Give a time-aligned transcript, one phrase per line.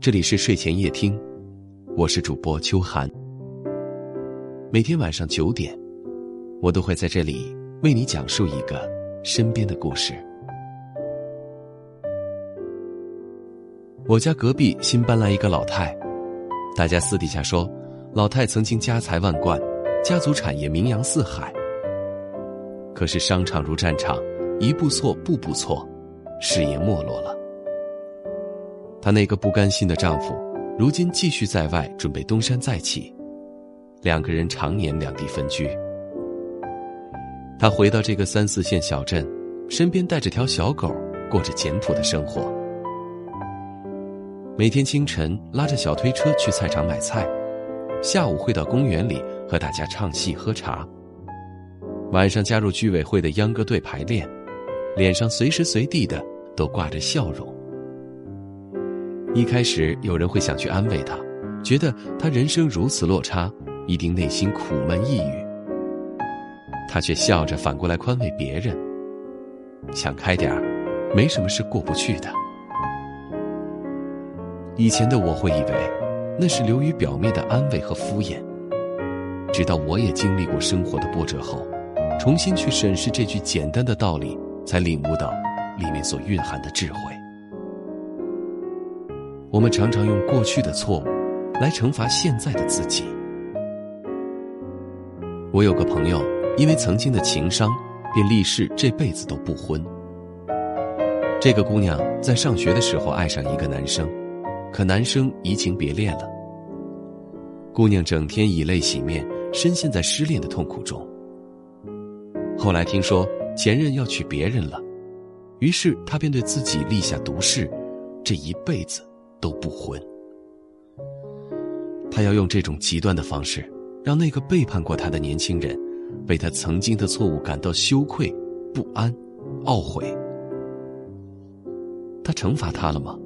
[0.00, 1.20] 这里是睡前夜听，
[1.94, 3.06] 我是主播秋寒。
[4.72, 5.78] 每天晚上九点，
[6.62, 8.90] 我都会在这里为你讲述一个
[9.22, 10.14] 身边的故事。
[14.06, 15.94] 我家隔壁新搬来一个老太，
[16.74, 17.70] 大家私底下说，
[18.14, 19.60] 老太曾经家财万贯，
[20.02, 21.52] 家族产业名扬四海。
[22.94, 24.18] 可是商场如战场，
[24.60, 25.86] 一步错步步错，
[26.40, 27.38] 事业没落了。
[29.02, 30.34] 她那个不甘心的丈夫，
[30.78, 33.14] 如今继续在外准备东山再起，
[34.02, 35.68] 两个人常年两地分居。
[37.58, 39.26] 她回到这个三四线小镇，
[39.68, 40.94] 身边带着条小狗，
[41.30, 42.52] 过着简朴的生活。
[44.58, 47.26] 每天清晨拉着小推车去菜场买菜，
[48.02, 50.86] 下午会到公园里和大家唱戏喝茶。
[52.12, 54.28] 晚上加入居委会的秧歌队排练，
[54.96, 56.22] 脸上随时随地的
[56.54, 57.54] 都挂着笑容。
[59.32, 61.16] 一开始有人会想去安慰他，
[61.62, 63.48] 觉得他人生如此落差，
[63.86, 65.46] 一定内心苦闷抑郁。
[66.88, 68.76] 他却笑着反过来宽慰别人
[69.94, 70.60] ：“想开点儿，
[71.14, 72.28] 没什么是过不去的。”
[74.76, 75.90] 以前的我会以为，
[76.36, 78.42] 那是流于表面的安慰和敷衍。
[79.52, 81.64] 直到我也经历过生活的波折后，
[82.18, 84.36] 重新去审视这句简单的道理，
[84.66, 85.32] 才领悟到
[85.78, 87.19] 里面所蕴含的智慧。
[89.52, 91.04] 我们常常用过去的错误
[91.54, 93.04] 来惩罚现在的自己。
[95.52, 96.22] 我有个朋友，
[96.56, 97.68] 因为曾经的情伤，
[98.14, 99.84] 便立誓这辈子都不婚。
[101.40, 104.08] 这个姑娘在上学的时候爱上一个男生，
[104.72, 106.30] 可男生移情别恋了。
[107.74, 111.04] 姑娘整天以泪洗面，深陷在失恋的痛苦中。
[112.56, 113.26] 后来听说
[113.56, 114.80] 前任要娶别人了，
[115.58, 117.68] 于是她便对自己立下毒誓，
[118.22, 119.02] 这一辈子。
[119.40, 120.00] 都不婚，
[122.10, 123.64] 他要用这种极端的方式，
[124.04, 125.78] 让那个背叛过他的年轻人，
[126.28, 128.30] 为他曾经的错误感到羞愧、
[128.74, 129.14] 不安、
[129.64, 130.04] 懊悔。
[132.22, 133.18] 他惩罚他了吗？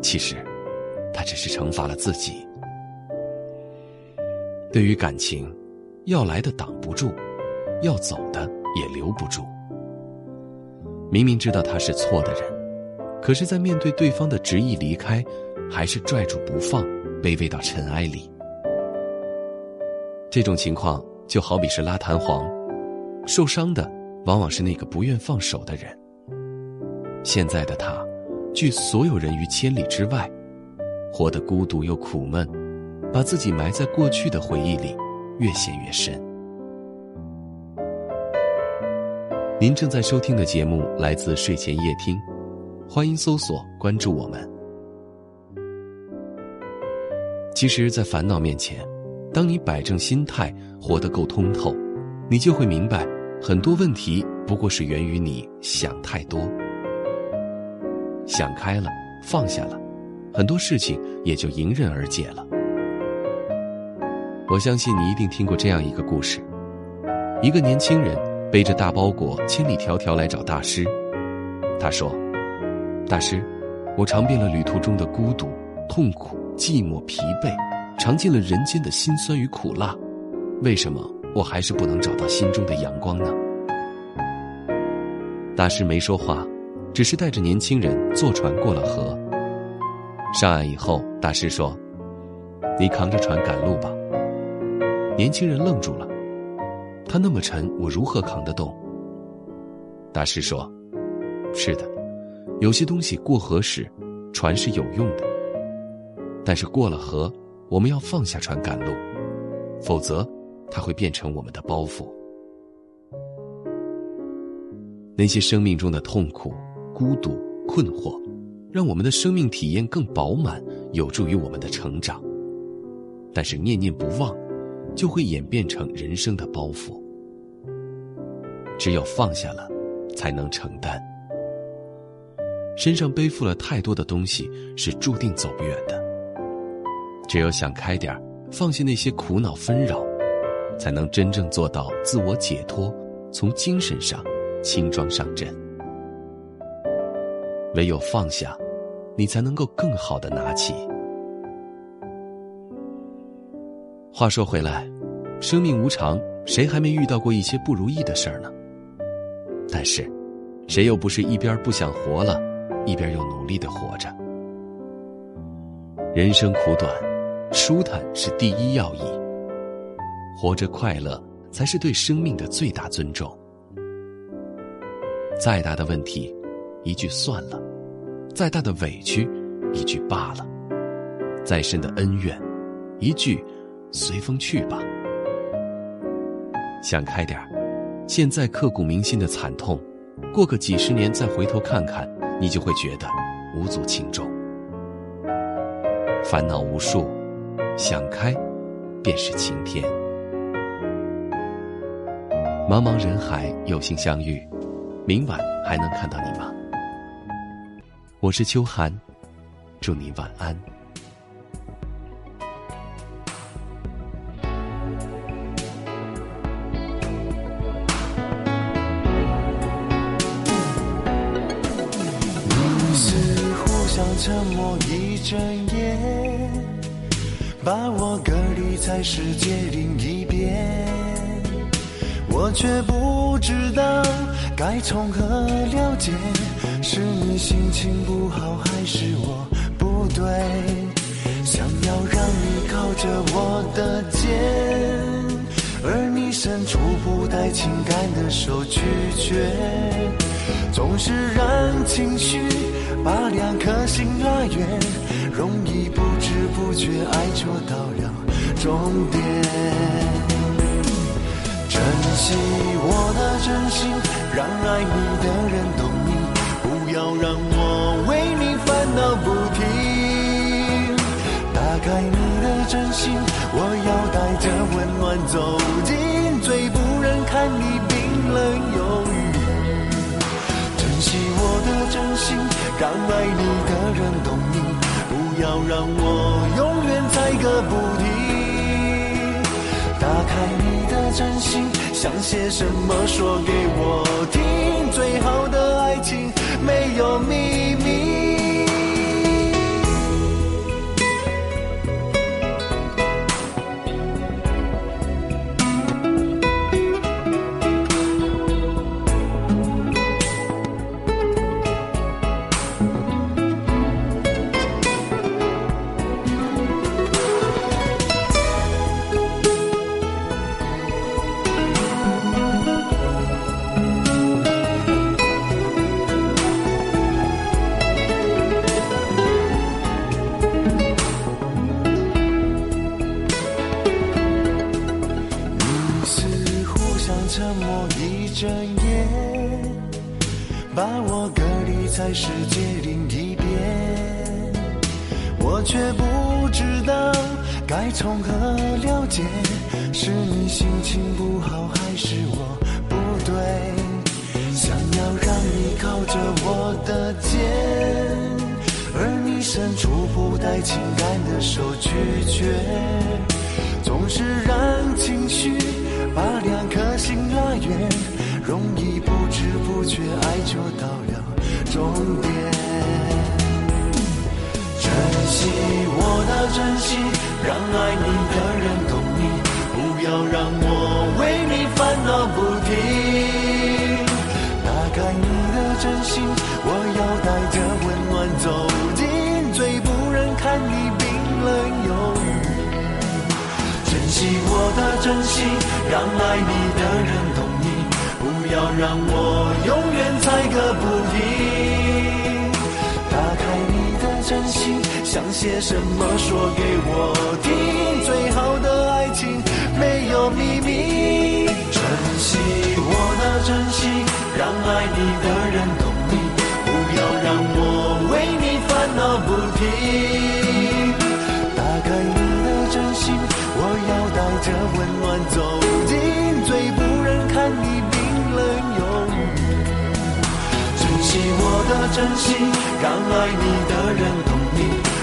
[0.00, 0.36] 其实，
[1.12, 2.32] 他只是惩罚了自己。
[4.72, 5.52] 对于感情，
[6.04, 7.10] 要来的挡不住，
[7.82, 9.42] 要走的也留不住。
[11.10, 12.57] 明明知道他是错的人。
[13.20, 15.22] 可是，在面对对方的执意离开，
[15.70, 16.84] 还是拽住不放，
[17.22, 18.30] 卑微到尘埃里。
[20.30, 22.48] 这种情况就好比是拉弹簧，
[23.26, 23.90] 受伤的
[24.26, 25.90] 往往是那个不愿放手的人。
[27.24, 28.02] 现在的他，
[28.54, 30.30] 拒所有人于千里之外，
[31.12, 32.48] 活得孤独又苦闷，
[33.12, 34.96] 把自己埋在过去的回忆里，
[35.38, 36.18] 越陷越深。
[39.60, 42.16] 您正在收听的节目来自睡前夜听。
[42.90, 44.50] 欢迎搜索关注我们。
[47.54, 48.82] 其实，在烦恼面前，
[49.30, 51.76] 当你摆正心态，活得够通透，
[52.30, 53.06] 你就会明白，
[53.42, 56.40] 很多问题不过是源于你想太多。
[58.26, 58.88] 想开了，
[59.22, 59.78] 放下了，
[60.32, 62.42] 很多事情也就迎刃而解了。
[64.48, 66.40] 我相信你一定听过这样一个故事：
[67.42, 68.16] 一个年轻人
[68.50, 70.86] 背着大包裹，千里迢迢来找大师。
[71.78, 72.10] 他说。
[73.08, 73.42] 大师，
[73.96, 75.48] 我尝遍了旅途中的孤独、
[75.88, 77.50] 痛苦、寂寞、疲惫，
[77.98, 79.96] 尝尽了人间的辛酸与苦辣，
[80.60, 81.00] 为什么
[81.34, 83.32] 我还是不能找到心中的阳光呢？
[85.56, 86.46] 大师没说话，
[86.92, 89.18] 只是带着年轻人坐船过了河。
[90.34, 91.74] 上岸以后，大师说
[92.78, 93.90] ：“你扛着船赶路吧。”
[95.16, 96.06] 年轻人愣住了，
[97.08, 98.76] 他那么沉，我如何扛得动？
[100.12, 100.70] 大师说
[101.54, 101.88] ：“是的。”
[102.60, 103.88] 有些东西过河时，
[104.32, 105.24] 船是有用的；
[106.44, 107.32] 但是过了河，
[107.68, 108.92] 我们要放下船赶路，
[109.80, 110.28] 否则
[110.70, 112.06] 它会变成我们的包袱。
[115.16, 116.52] 那些生命中的痛苦、
[116.94, 118.20] 孤独、困惑，
[118.72, 122.22] 让我们的生命体验更饱满，有助于我们的成长。
[123.32, 124.36] 但是念念不忘，
[124.94, 127.00] 就会演变成人生的包袱。
[128.78, 129.68] 只有放下了，
[130.16, 131.00] 才能承担。
[132.78, 136.00] 身上背负了太多的东西，是注定走不远的。
[137.26, 138.22] 只有想开点儿
[138.52, 140.00] 放下那些苦恼纷扰，
[140.78, 142.94] 才能真正做到自我解脱，
[143.32, 144.24] 从精神上
[144.62, 145.52] 轻装上阵。
[147.74, 148.56] 唯有放下，
[149.16, 150.72] 你才能够更好的拿起。
[154.14, 154.88] 话说回来，
[155.40, 156.16] 生命无常，
[156.46, 158.48] 谁还没遇到过一些不如意的事儿呢？
[159.68, 160.08] 但是，
[160.68, 162.46] 谁又不是一边不想活了？
[162.88, 164.08] 一边又努力的活着。
[166.14, 166.90] 人生苦短，
[167.52, 169.00] 舒坦是第一要义。
[170.40, 173.36] 活着快乐，才是对生命的最大尊重。
[175.38, 176.34] 再大的问题，
[176.82, 177.60] 一句算了；
[178.34, 179.28] 再大的委屈，
[179.74, 180.46] 一句罢了；
[181.44, 182.40] 再深的恩怨，
[183.00, 183.44] 一句
[183.92, 184.78] 随风去吧。
[186.82, 187.46] 想开点儿，
[188.06, 189.78] 现在刻骨铭心的惨痛，
[190.32, 192.08] 过个几十年再回头看看，
[192.40, 193.08] 你就会觉得
[193.54, 194.30] 无足轻重。
[196.24, 197.08] 烦恼无数，
[197.76, 198.34] 想开，
[199.02, 199.84] 便是晴天。
[202.68, 204.46] 茫茫人海，有幸相遇，
[205.06, 206.52] 明晚还能看到你吗？
[208.20, 208.92] 我是秋寒，
[209.80, 210.54] 祝你晚安。
[223.00, 223.14] 是
[223.54, 225.38] 互相沉默一整
[225.72, 225.96] 夜，
[227.62, 230.84] 把我隔离在世界另一边，
[232.28, 234.02] 我却不知道
[234.56, 236.10] 该从何了解，
[236.82, 239.46] 是你心情不好还是我
[239.78, 240.24] 不对？
[241.44, 244.28] 想要让你靠着我的肩，
[245.84, 248.80] 而你伸出不带情感的手拒
[249.16, 249.52] 绝，
[250.72, 252.67] 总是让情绪。
[253.04, 254.80] 把两颗心拉远，
[255.32, 258.12] 容易不知不觉爱就到了
[258.60, 259.18] 终点。
[261.68, 261.80] 珍
[262.16, 262.34] 惜
[262.80, 263.88] 我的真心，
[264.34, 266.10] 让爱你的人懂你，
[266.62, 267.56] 不要让我
[268.08, 269.58] 为你烦恼不停。
[271.54, 273.14] 打开你的真心，
[273.52, 273.56] 我
[273.86, 275.36] 要带着温暖走
[275.84, 275.94] 进
[276.42, 277.78] 最不忍看你
[282.80, 284.56] 让爱你的人懂你，
[285.08, 286.00] 不要让我
[286.56, 288.06] 永远猜个不停。
[289.98, 290.30] 打开
[290.62, 294.40] 你的真心，想写什么说给我听。
[294.92, 296.32] 最好的爱情
[296.64, 297.67] 没有秘
[341.20, 343.44] 我隔离在世界另一边，
[345.40, 347.12] 我却不知道
[347.66, 348.32] 该从何
[348.84, 349.24] 了解，
[349.92, 352.56] 是你心情不好还是我
[352.88, 352.94] 不
[353.24, 353.34] 对？
[354.54, 357.40] 想要让你靠着我的肩，
[358.94, 361.90] 而你伸出不带情感的手拒
[362.30, 362.54] 绝，
[363.82, 365.58] 总是让情绪
[366.14, 367.88] 把两颗心拉远。
[368.48, 371.20] 容易不知不觉，爱就到了
[371.70, 371.92] 终
[372.22, 372.32] 点。
[374.80, 374.88] 珍
[375.28, 375.52] 惜
[375.92, 376.96] 我的真心，
[377.44, 379.22] 让爱你的人懂你，
[379.74, 380.64] 不要让我
[381.20, 382.72] 为你烦恼不停。
[384.64, 386.24] 打开你的真心，
[386.64, 388.48] 我要带着温暖走
[388.94, 389.04] 进
[389.52, 391.04] 最不忍看你冰
[391.44, 391.46] 冷
[391.84, 391.92] 忧
[392.24, 392.26] 郁。
[393.90, 394.16] 珍惜
[394.48, 395.36] 我的真心，
[395.90, 397.47] 让爱你的人懂。
[398.50, 401.16] 要让我永远猜个不停。
[403.10, 407.46] 打开你的真心，想写什么说给我听。
[408.04, 409.42] 最好的爱情
[409.78, 411.46] 没有秘密。
[411.70, 411.80] 珍
[412.18, 412.38] 惜
[412.76, 413.80] 我的真心，
[414.36, 415.56] 让爱你的人
[431.88, 432.36] 我的真心，
[432.82, 434.58] 让爱你的人懂你，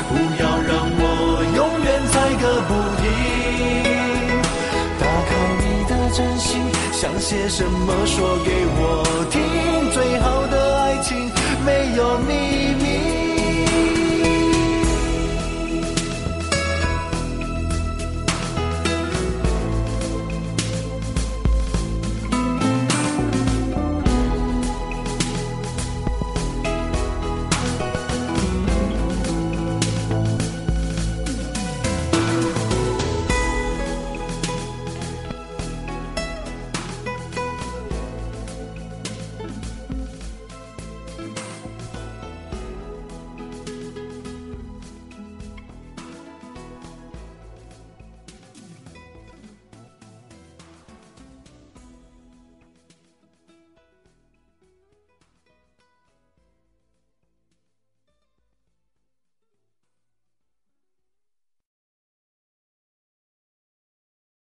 [0.07, 1.03] 不要让我
[1.55, 3.03] 永远猜个不停。
[4.99, 5.29] 打开
[5.61, 6.61] 你的真心，
[6.91, 9.64] 想写什么说给我听。